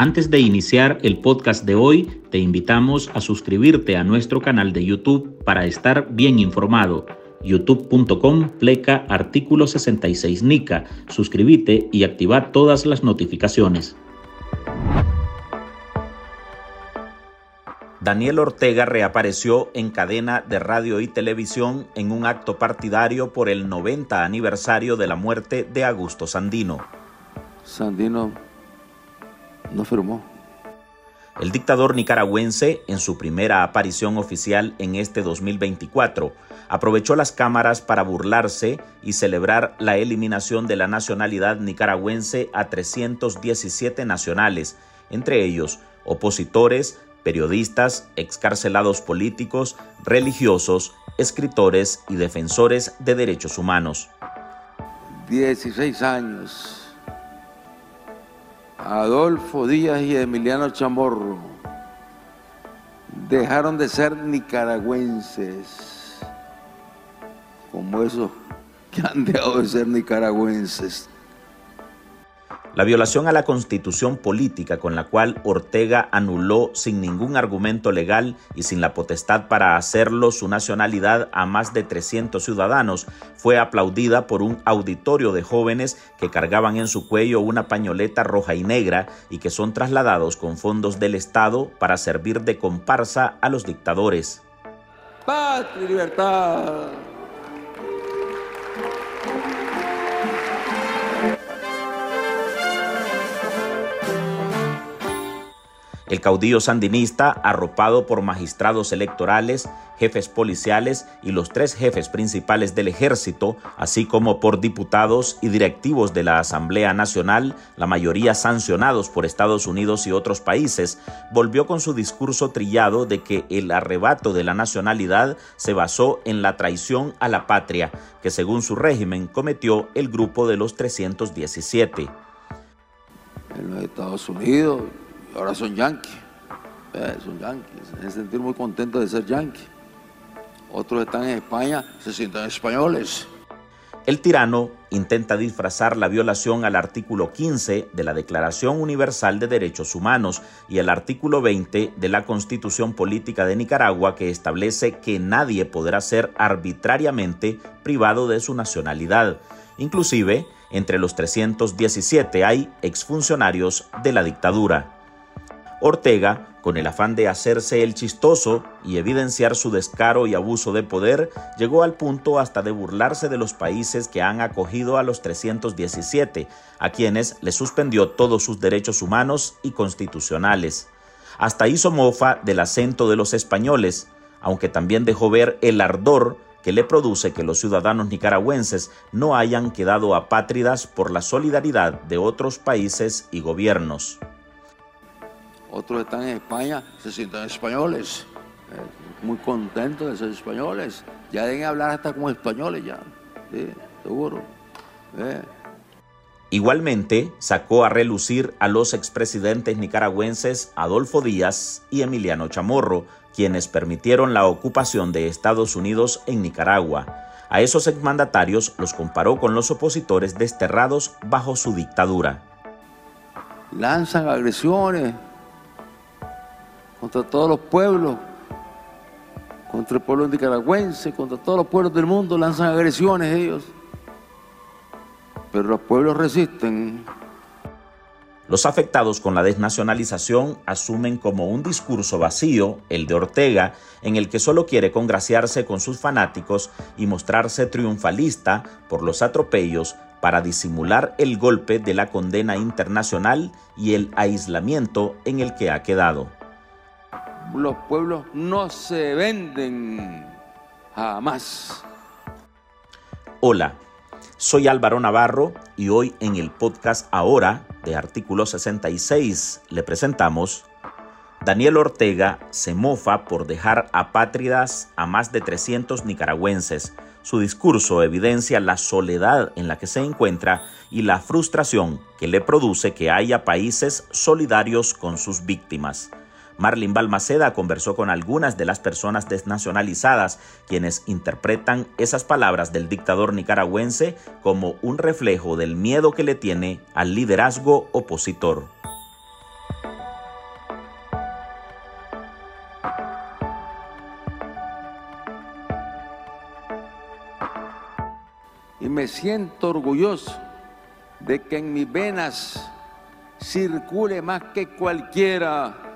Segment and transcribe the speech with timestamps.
[0.00, 4.84] Antes de iniciar el podcast de hoy, te invitamos a suscribirte a nuestro canal de
[4.84, 7.04] YouTube para estar bien informado.
[7.42, 10.84] youtube.com pleca artículo 66 NICA.
[11.08, 13.96] Suscríbete y activa todas las notificaciones.
[18.00, 23.68] Daniel Ortega reapareció en cadena de radio y televisión en un acto partidario por el
[23.68, 26.78] 90 aniversario de la muerte de Augusto Sandino.
[27.64, 28.47] Sandino
[29.72, 30.22] no firmó.
[31.40, 36.32] El dictador nicaragüense, en su primera aparición oficial en este 2024,
[36.68, 44.04] aprovechó las cámaras para burlarse y celebrar la eliminación de la nacionalidad nicaragüense a 317
[44.04, 44.76] nacionales,
[45.10, 54.08] entre ellos opositores, periodistas, excarcelados políticos, religiosos, escritores y defensores de derechos humanos.
[55.28, 56.77] 16 años
[58.78, 61.36] Adolfo Díaz y Emiliano Chamorro
[63.28, 66.20] dejaron de ser nicaragüenses,
[67.72, 68.30] como esos
[68.92, 71.08] que han dejado de ser nicaragüenses.
[72.78, 78.36] La violación a la constitución política con la cual Ortega anuló sin ningún argumento legal
[78.54, 84.28] y sin la potestad para hacerlo su nacionalidad a más de 300 ciudadanos fue aplaudida
[84.28, 89.08] por un auditorio de jóvenes que cargaban en su cuello una pañoleta roja y negra
[89.28, 94.44] y que son trasladados con fondos del Estado para servir de comparsa a los dictadores.
[95.26, 97.07] Paz y libertad.
[106.08, 112.88] El caudillo sandinista, arropado por magistrados electorales, jefes policiales y los tres jefes principales del
[112.88, 119.26] ejército, así como por diputados y directivos de la Asamblea Nacional, la mayoría sancionados por
[119.26, 120.98] Estados Unidos y otros países,
[121.32, 126.40] volvió con su discurso trillado de que el arrebato de la nacionalidad se basó en
[126.40, 127.90] la traición a la patria,
[128.22, 132.08] que según su régimen cometió el grupo de los 317.
[133.58, 134.82] En los Estados Unidos
[135.34, 136.12] ahora son yanquis.
[136.94, 139.66] Eh, son yanquis, se muy contentos de ser yanquis.
[140.72, 143.26] Otros están en España, se sienten españoles.
[144.08, 149.94] El tirano intenta disfrazar la violación al artículo 15 de la Declaración Universal de Derechos
[149.94, 155.66] Humanos y al artículo 20 de la Constitución Política de Nicaragua que establece que nadie
[155.66, 159.40] podrá ser arbitrariamente privado de su nacionalidad.
[159.76, 164.97] Inclusive, entre los 317 hay exfuncionarios de la dictadura.
[165.80, 170.82] Ortega, con el afán de hacerse el chistoso y evidenciar su descaro y abuso de
[170.82, 175.22] poder, llegó al punto hasta de burlarse de los países que han acogido a los
[175.22, 176.48] 317,
[176.80, 180.88] a quienes le suspendió todos sus derechos humanos y constitucionales.
[181.38, 184.08] Hasta hizo mofa del acento de los españoles,
[184.40, 189.70] aunque también dejó ver el ardor que le produce que los ciudadanos nicaragüenses no hayan
[189.70, 194.18] quedado apátridas por la solidaridad de otros países y gobiernos
[195.70, 198.26] otros están en España, se sienten españoles,
[198.72, 202.98] eh, muy contentos de ser españoles, ya deben hablar hasta como españoles ya,
[204.02, 204.42] seguro.
[205.18, 205.42] Eh.
[206.50, 213.04] Igualmente, sacó a relucir a los expresidentes nicaragüenses Adolfo Díaz y Emiliano Chamorro,
[213.34, 217.06] quienes permitieron la ocupación de Estados Unidos en Nicaragua.
[217.50, 222.42] A esos exmandatarios los comparó con los opositores desterrados bajo su dictadura.
[223.70, 225.14] Lanzan agresiones
[227.00, 228.16] contra todos los pueblos,
[229.70, 233.64] contra el pueblo nicaragüense, contra todos los pueblos del mundo, lanzan agresiones ellos.
[235.52, 237.04] Pero los pueblos resisten.
[238.48, 244.30] Los afectados con la desnacionalización asumen como un discurso vacío el de Ortega, en el
[244.30, 251.14] que solo quiere congraciarse con sus fanáticos y mostrarse triunfalista por los atropellos para disimular
[251.18, 256.37] el golpe de la condena internacional y el aislamiento en el que ha quedado
[257.54, 260.26] los pueblos no se venden
[260.94, 261.84] jamás.
[263.40, 263.74] Hola,
[264.36, 270.64] soy Álvaro Navarro y hoy en el podcast Ahora de Artículo 66 le presentamos
[271.44, 276.94] Daniel Ortega se mofa por dejar apátridas a más de 300 nicaragüenses.
[277.22, 282.40] Su discurso evidencia la soledad en la que se encuentra y la frustración que le
[282.40, 286.10] produce que haya países solidarios con sus víctimas.
[286.58, 293.32] Marlin Balmaceda conversó con algunas de las personas desnacionalizadas quienes interpretan esas palabras del dictador
[293.32, 298.64] nicaragüense como un reflejo del miedo que le tiene al liderazgo opositor.
[308.80, 310.36] Y me siento orgulloso
[311.20, 312.68] de que en mis venas
[313.40, 315.87] circule más que cualquiera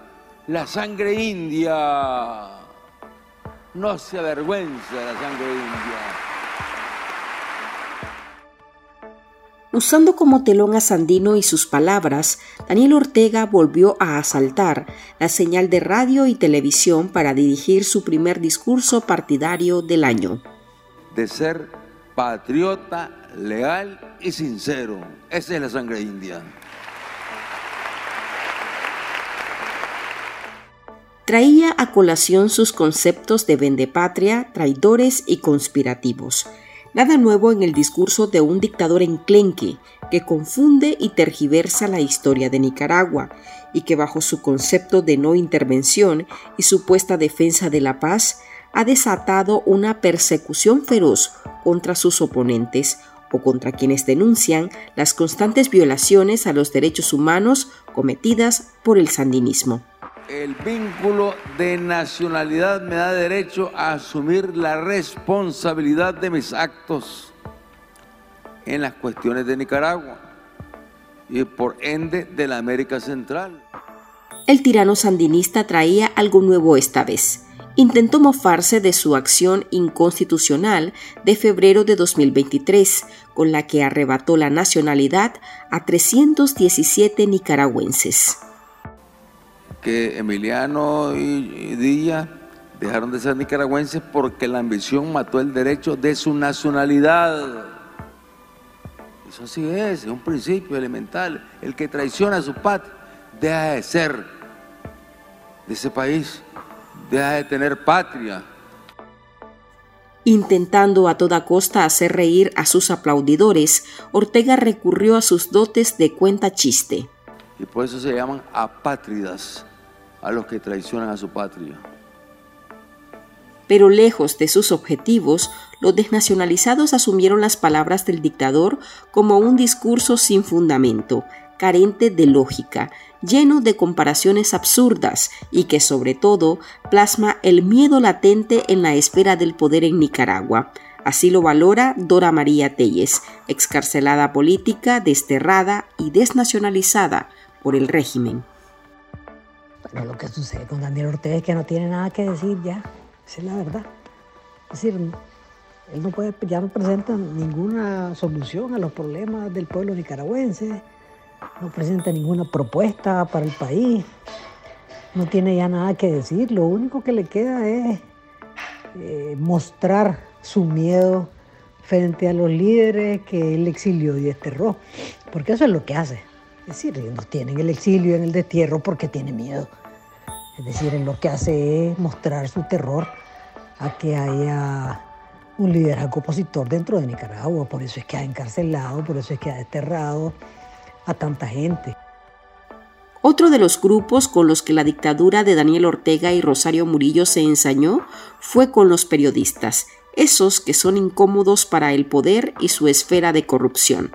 [0.53, 2.61] la sangre india.
[3.73, 6.01] No se avergüenza la sangre india.
[9.73, 12.39] Usando como telón a Sandino y sus palabras,
[12.69, 14.85] Daniel Ortega volvió a asaltar
[15.19, 20.43] la señal de radio y televisión para dirigir su primer discurso partidario del año.
[21.17, 21.71] De ser
[22.15, 25.01] patriota, leal y sincero.
[25.31, 26.43] Esa es la sangre india.
[31.25, 36.49] Traía a colación sus conceptos de vendepatria, traidores y conspirativos.
[36.95, 39.77] Nada nuevo en el discurso de un dictador enclenque
[40.11, 43.31] que confunde y tergiversa la historia de Nicaragua
[43.73, 46.27] y que bajo su concepto de no intervención
[46.59, 48.41] y supuesta defensa de la paz
[48.73, 51.33] ha desatado una persecución feroz
[51.63, 52.99] contra sus oponentes
[53.31, 59.83] o contra quienes denuncian las constantes violaciones a los derechos humanos cometidas por el sandinismo.
[60.33, 67.35] El vínculo de nacionalidad me da derecho a asumir la responsabilidad de mis actos
[68.65, 70.19] en las cuestiones de Nicaragua
[71.29, 73.63] y por ende de la América Central.
[74.47, 77.45] El tirano sandinista traía algo nuevo esta vez
[77.77, 80.93] intentó mofarse de su acción inconstitucional
[81.25, 85.35] de febrero de 2023, con la que arrebató la nacionalidad
[85.71, 88.39] a 317 nicaragüenses.
[89.83, 92.29] Que Emiliano y Díaz
[92.81, 97.67] dejaron de ser nicaragüenses porque la ambición mató el derecho de su nacionalidad.
[99.29, 101.49] Eso sí es, es un principio elemental.
[101.61, 102.95] El que traiciona a su patria
[103.41, 104.25] deja de ser
[105.67, 106.43] de ese país
[107.11, 108.43] deja de tener patria.
[110.25, 116.13] Intentando a toda costa hacer reír a sus aplaudidores, Ortega recurrió a sus dotes de
[116.13, 117.09] cuenta chiste.
[117.59, 119.67] Y por eso se llaman apátridas
[120.23, 121.79] a los que traicionan a su patria.
[123.67, 128.79] Pero lejos de sus objetivos, los desnacionalizados asumieron las palabras del dictador
[129.11, 131.25] como un discurso sin fundamento,
[131.59, 132.91] carente de lógica,
[133.23, 136.59] lleno de comparaciones absurdas y que sobre todo
[136.91, 140.73] plasma el miedo latente en la esfera del poder en Nicaragua.
[141.05, 147.29] Así lo valora Dora María Telles, excarcelada política, desterrada y desnacionalizada
[147.63, 148.45] por el régimen.
[149.93, 152.83] Lo que sucede con Daniel Ortega es que no tiene nada que decir ya,
[153.27, 153.87] esa es la verdad.
[154.73, 155.13] Es decir,
[155.93, 160.83] él no puede, ya no presenta ninguna solución a los problemas del pueblo nicaragüense
[161.61, 164.05] no presenta ninguna propuesta para el país,
[165.15, 168.01] no tiene ya nada que decir, lo único que le queda es
[168.99, 171.29] eh, mostrar su miedo
[171.83, 174.77] frente a los líderes que él exilió y desterró,
[175.31, 176.21] porque eso es lo que hace.
[176.63, 179.69] Es decir, no tienen el exilio en el destierro porque tiene miedo.
[180.59, 183.09] Es decir, lo que hace es mostrar su terror
[183.79, 185.01] a que haya
[185.59, 187.65] un liderazgo opositor dentro de Nicaragua.
[187.65, 190.33] Por eso es que ha encarcelado, por eso es que ha desterrado,
[191.05, 191.97] a tanta gente.
[193.23, 197.27] Otro de los grupos con los que la dictadura de Daniel Ortega y Rosario Murillo
[197.27, 198.07] se ensañó
[198.41, 203.47] fue con los periodistas, esos que son incómodos para el poder y su esfera de
[203.47, 204.13] corrupción.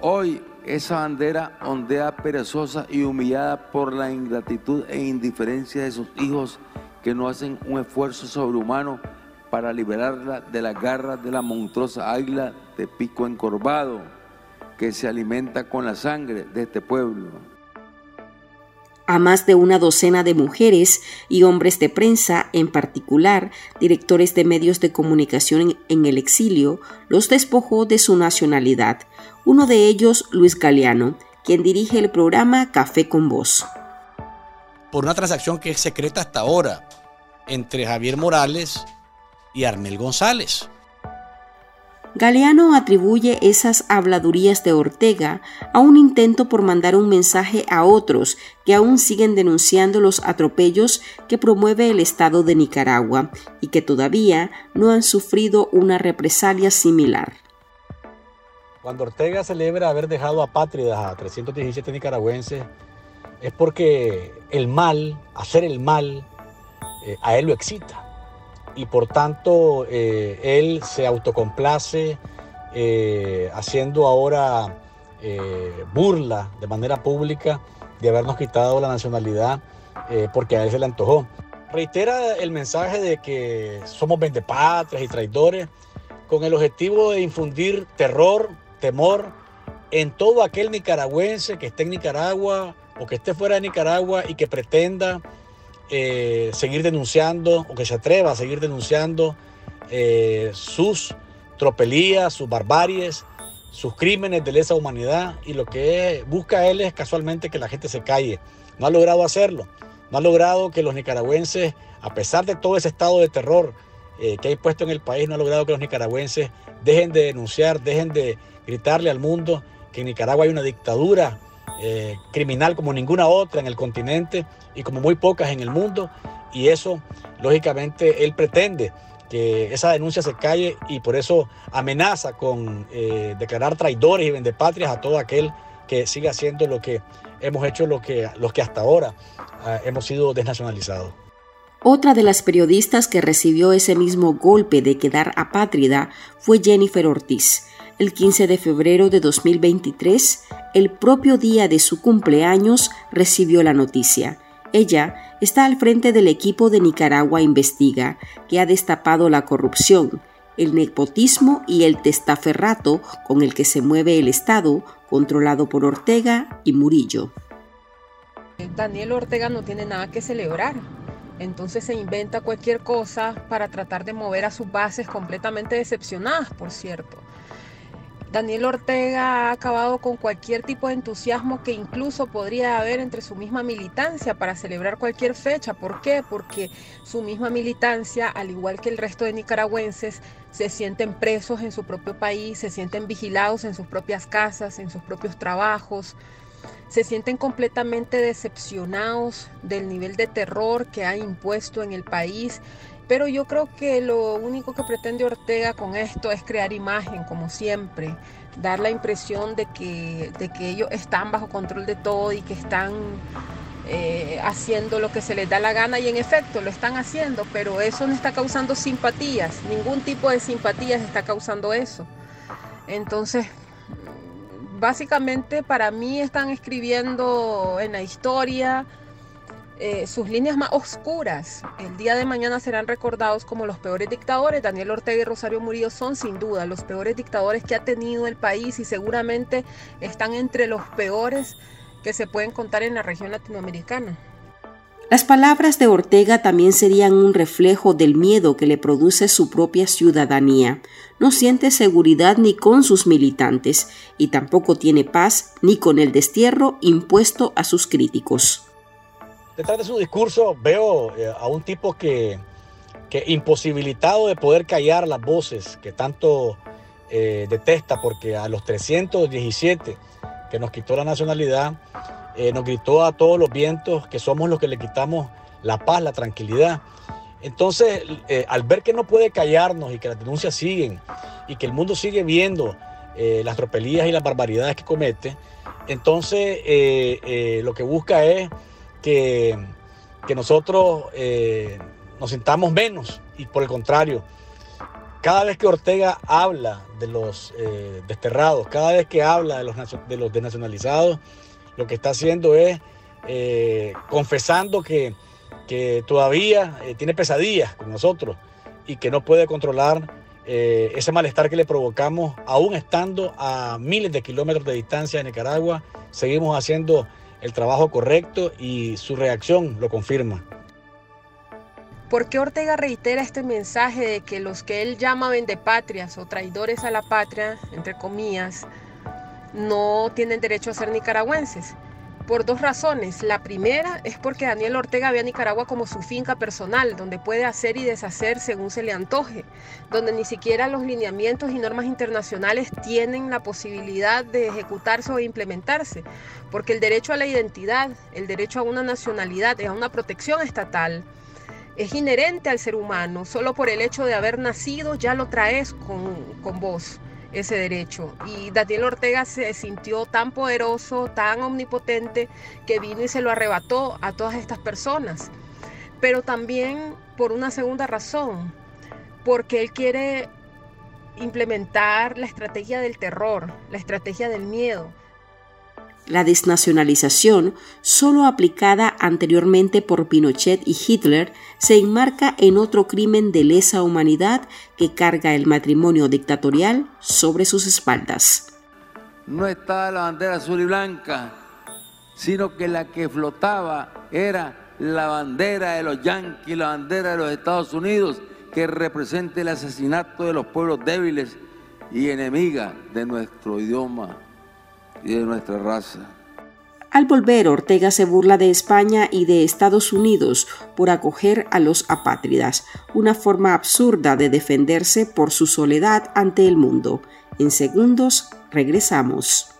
[0.00, 6.58] Hoy esa bandera ondea perezosa y humillada por la ingratitud e indiferencia de sus hijos
[7.02, 9.00] que no hacen un esfuerzo sobrehumano
[9.50, 14.00] para liberarla de las garras de la monstruosa águila de pico encorvado
[14.78, 17.28] que se alimenta con la sangre de este pueblo.
[19.10, 23.50] A más de una docena de mujeres y hombres de prensa, en particular
[23.80, 29.00] directores de medios de comunicación en el exilio, los despojó de su nacionalidad.
[29.44, 33.66] Uno de ellos, Luis Galeano, quien dirige el programa Café con Voz.
[34.92, 36.88] Por una transacción que es secreta hasta ahora
[37.48, 38.84] entre Javier Morales
[39.52, 40.68] y Armel González.
[42.14, 45.40] Galeano atribuye esas habladurías de Ortega
[45.72, 48.36] a un intento por mandar un mensaje a otros
[48.66, 54.50] que aún siguen denunciando los atropellos que promueve el Estado de Nicaragua y que todavía
[54.74, 57.34] no han sufrido una represalia similar.
[58.82, 62.64] Cuando Ortega celebra haber dejado apátridas a 317 nicaragüenses,
[63.40, 66.26] es porque el mal, hacer el mal,
[67.06, 68.09] eh, a él lo excita
[68.74, 72.18] y por tanto eh, él se autocomplace
[72.74, 74.76] eh, haciendo ahora
[75.22, 77.60] eh, burla de manera pública
[78.00, 79.60] de habernos quitado la nacionalidad
[80.32, 81.24] porque a él se le antojó.
[81.72, 85.68] Reitera el mensaje de que somos vendepatrias y traidores
[86.26, 88.48] con el objetivo de infundir terror,
[88.80, 89.26] temor
[89.92, 94.34] en todo aquel nicaragüense que esté en Nicaragua o que esté fuera de Nicaragua y
[94.34, 95.20] que pretenda
[95.92, 99.34] eh, seguir denunciando o que se atreva a seguir denunciando
[99.90, 101.16] eh, sus
[101.58, 103.24] tropelías, sus barbaries,
[103.72, 107.88] sus crímenes de lesa humanidad y lo que busca él es casualmente que la gente
[107.88, 108.38] se calle.
[108.78, 109.66] No ha logrado hacerlo,
[110.12, 113.74] no ha logrado que los nicaragüenses, a pesar de todo ese estado de terror
[114.20, 116.52] eh, que hay puesto en el país, no ha logrado que los nicaragüenses
[116.84, 121.40] dejen de denunciar, dejen de gritarle al mundo que en Nicaragua hay una dictadura
[122.30, 126.10] criminal como ninguna otra en el continente y como muy pocas en el mundo.
[126.52, 127.00] Y eso,
[127.40, 128.92] lógicamente, él pretende
[129.28, 134.90] que esa denuncia se calle y por eso amenaza con eh, declarar traidores y vendepatrias
[134.90, 135.52] a todo aquel
[135.86, 137.00] que siga haciendo lo que
[137.40, 139.14] hemos hecho, lo que, los que hasta ahora
[139.64, 141.12] ah, hemos sido desnacionalizados.
[141.82, 147.68] Otra de las periodistas que recibió ese mismo golpe de quedar apátrida fue Jennifer Ortiz.
[147.98, 154.38] El 15 de febrero de 2023, el propio día de su cumpleaños, recibió la noticia.
[154.72, 160.20] Ella está al frente del equipo de Nicaragua Investiga, que ha destapado la corrupción,
[160.56, 166.60] el nepotismo y el testaferrato con el que se mueve el Estado, controlado por Ortega
[166.64, 167.32] y Murillo.
[168.76, 170.74] Daniel Ortega no tiene nada que celebrar.
[171.38, 176.70] Entonces se inventa cualquier cosa para tratar de mover a sus bases completamente decepcionadas, por
[176.70, 177.16] cierto.
[178.30, 183.34] Daniel Ortega ha acabado con cualquier tipo de entusiasmo que incluso podría haber entre su
[183.34, 185.74] misma militancia para celebrar cualquier fecha.
[185.74, 186.22] ¿Por qué?
[186.28, 186.70] Porque
[187.02, 190.22] su misma militancia, al igual que el resto de nicaragüenses,
[190.52, 194.90] se sienten presos en su propio país, se sienten vigilados en sus propias casas, en
[194.90, 196.14] sus propios trabajos,
[196.88, 202.60] se sienten completamente decepcionados del nivel de terror que ha impuesto en el país.
[203.10, 207.50] Pero yo creo que lo único que pretende Ortega con esto es crear imagen, como
[207.50, 208.14] siempre,
[208.62, 212.52] dar la impresión de que, de que ellos están bajo control de todo y que
[212.52, 212.92] están
[213.88, 217.44] eh, haciendo lo que se les da la gana y en efecto lo están haciendo,
[217.52, 222.06] pero eso no está causando simpatías, ningún tipo de simpatías está causando eso.
[222.86, 223.44] Entonces,
[224.78, 228.86] básicamente para mí están escribiendo en la historia
[229.80, 231.62] eh, sus líneas más oscuras.
[231.78, 234.62] El día de mañana serán recordados como los peores dictadores.
[234.62, 238.36] Daniel Ortega y Rosario Murillo son sin duda los peores dictadores que ha tenido el
[238.36, 239.64] país y seguramente
[240.02, 241.56] están entre los peores
[242.02, 244.18] que se pueden contar en la región latinoamericana.
[245.10, 249.86] Las palabras de Ortega también serían un reflejo del miedo que le produce su propia
[249.86, 250.82] ciudadanía.
[251.18, 256.76] No siente seguridad ni con sus militantes y tampoco tiene paz ni con el destierro
[256.82, 258.69] impuesto a sus críticos.
[259.60, 262.38] Detrás de su discurso veo eh, a un tipo que,
[263.10, 266.56] que, imposibilitado de poder callar las voces que tanto
[267.10, 269.98] eh, detesta porque a los 317
[270.50, 271.74] que nos quitó la nacionalidad,
[272.38, 275.28] eh, nos gritó a todos los vientos que somos los que le quitamos
[275.62, 276.80] la paz, la tranquilidad.
[277.42, 278.04] Entonces,
[278.48, 281.00] al ver que no puede callarnos y que las denuncias siguen
[281.48, 282.76] y que el mundo sigue viendo
[283.44, 285.36] las tropelías y las barbaridades que comete,
[285.86, 286.60] entonces
[287.62, 288.48] lo que busca es
[289.02, 289.58] que,
[290.26, 291.04] que nosotros
[292.18, 294.22] nos sintamos menos y por el contrario,
[295.22, 297.52] cada vez que Ortega habla de los
[298.06, 299.76] desterrados, cada vez que habla de los,
[300.08, 301.18] de los desnacionalizados,
[301.76, 302.80] lo que está haciendo es
[303.26, 305.14] eh, confesando que,
[306.04, 308.36] todavía eh, tiene pesadillas con nosotros
[308.88, 310.12] y que no puede controlar
[310.44, 315.24] eh, ese malestar que le provocamos, aún estando a miles de kilómetros de distancia de
[315.24, 317.06] Nicaragua, seguimos haciendo
[317.40, 320.44] el trabajo correcto y su reacción lo confirma.
[322.08, 326.82] ¿Por qué Ortega reitera este mensaje de que los que él llama vendepatrias o traidores
[326.82, 328.66] a la patria, entre comillas,
[329.54, 331.74] no tienen derecho a ser nicaragüenses.
[332.30, 333.24] Por dos razones.
[333.24, 337.44] La primera es porque Daniel Ortega ve a Nicaragua como su finca personal, donde puede
[337.44, 339.44] hacer y deshacer según se le antoje,
[339.90, 346.04] donde ni siquiera los lineamientos y normas internacionales tienen la posibilidad de ejecutarse o implementarse,
[346.52, 351.02] porque el derecho a la identidad, el derecho a una nacionalidad a una protección estatal
[351.76, 353.24] es inherente al ser humano.
[353.24, 357.00] Solo por el hecho de haber nacido ya lo traes con, con vos
[357.32, 358.14] ese derecho.
[358.26, 362.28] Y Daniel Ortega se sintió tan poderoso, tan omnipotente,
[362.66, 365.30] que vino y se lo arrebató a todas estas personas.
[366.00, 368.52] Pero también por una segunda razón,
[369.24, 370.28] porque él quiere
[371.16, 374.92] implementar la estrategia del terror, la estrategia del miedo.
[376.10, 383.44] La desnacionalización, solo aplicada anteriormente por Pinochet y Hitler, se enmarca en otro crimen de
[383.44, 384.42] lesa humanidad
[384.76, 388.58] que carga el matrimonio dictatorial sobre sus espaldas.
[389.26, 391.32] No estaba la bandera azul y blanca,
[392.16, 397.30] sino que la que flotaba era la bandera de los yanquis, la bandera de los
[397.30, 398.20] Estados Unidos,
[398.52, 401.36] que representa el asesinato de los pueblos débiles
[401.92, 404.16] y enemiga de nuestro idioma
[405.04, 406.00] y nuestra raza.
[406.90, 411.84] Al volver, Ortega se burla de España y de Estados Unidos por acoger a los
[411.88, 412.64] apátridas,
[412.94, 417.00] una forma absurda de defenderse por su soledad ante el mundo.
[417.38, 419.59] En segundos, regresamos.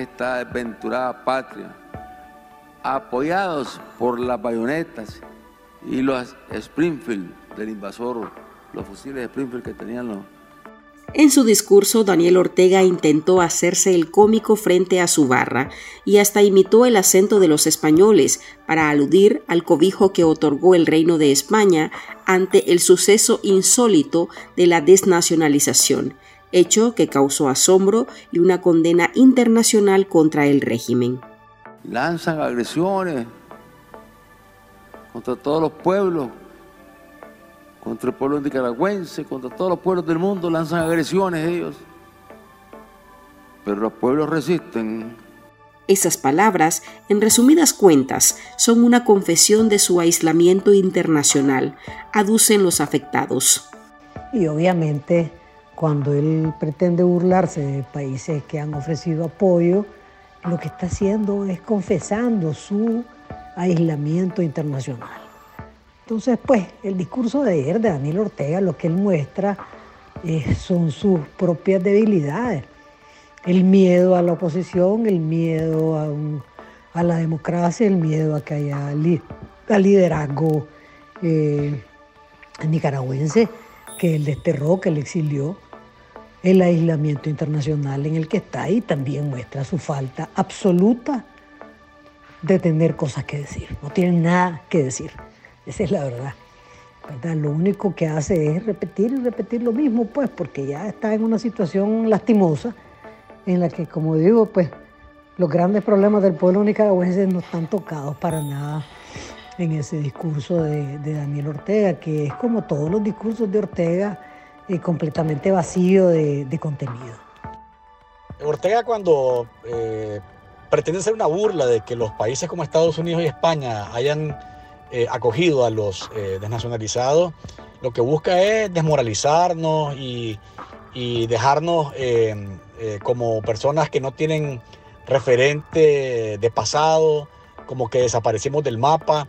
[0.00, 1.74] esta aventurada patria,
[2.82, 5.20] apoyados por las bayonetas
[5.88, 8.30] y los Springfield del invasor,
[8.72, 10.18] los fusiles Springfield que tenían los...
[11.14, 15.68] En su discurso, Daniel Ortega intentó hacerse el cómico frente a su barra
[16.06, 20.86] y hasta imitó el acento de los españoles para aludir al cobijo que otorgó el
[20.86, 21.92] Reino de España
[22.24, 26.14] ante el suceso insólito de la desnacionalización
[26.52, 31.20] hecho que causó asombro y una condena internacional contra el régimen.
[31.84, 33.26] Lanzan agresiones
[35.12, 36.28] contra todos los pueblos,
[37.82, 41.76] contra el pueblo nicaragüense, contra todos los pueblos del mundo, lanzan agresiones ellos.
[43.64, 45.16] Pero los pueblos resisten.
[45.88, 51.76] Esas palabras, en resumidas cuentas, son una confesión de su aislamiento internacional,
[52.12, 53.68] aducen los afectados.
[54.32, 55.32] Y obviamente
[55.82, 59.84] cuando él pretende burlarse de países que han ofrecido apoyo,
[60.44, 63.02] lo que está haciendo es confesando su
[63.56, 65.20] aislamiento internacional.
[66.04, 69.58] Entonces, pues, el discurso de ayer de Daniel Ortega, lo que él muestra
[70.22, 72.62] eh, son sus propias debilidades.
[73.44, 75.98] El miedo a la oposición, el miedo
[76.94, 78.94] a, la democracia, el miedo a que haya
[79.68, 80.68] liderazgo
[81.22, 81.82] eh,
[82.68, 83.48] nicaragüense
[83.98, 85.56] que él desterró, que él exilió
[86.42, 91.24] el aislamiento internacional en el que está y también muestra su falta absoluta
[92.42, 93.76] de tener cosas que decir.
[93.82, 95.12] No tiene nada que decir.
[95.64, 96.34] Esa es la verdad.
[97.36, 101.22] Lo único que hace es repetir y repetir lo mismo, pues, porque ya está en
[101.22, 102.74] una situación lastimosa
[103.46, 104.70] en la que, como digo, pues,
[105.36, 108.84] los grandes problemas del pueblo nicaragüense no están tocados para nada
[109.58, 114.18] en ese discurso de Daniel Ortega, que es como todos los discursos de Ortega,
[114.72, 117.14] eh, completamente vacío de, contenido.
[118.42, 120.20] Ortega cuando eh,
[120.70, 124.36] pretende hacer una burla de que los países como Estados Unidos y España hayan
[124.90, 127.32] eh, acogido a los desnacionalizados,
[127.82, 130.38] lo que busca es desmoralizarnos y,
[130.94, 131.92] y dejarnos
[133.02, 134.60] como personas que no tienen
[135.06, 137.28] referente de pasado,
[137.66, 139.28] como que desaparecimos del mapa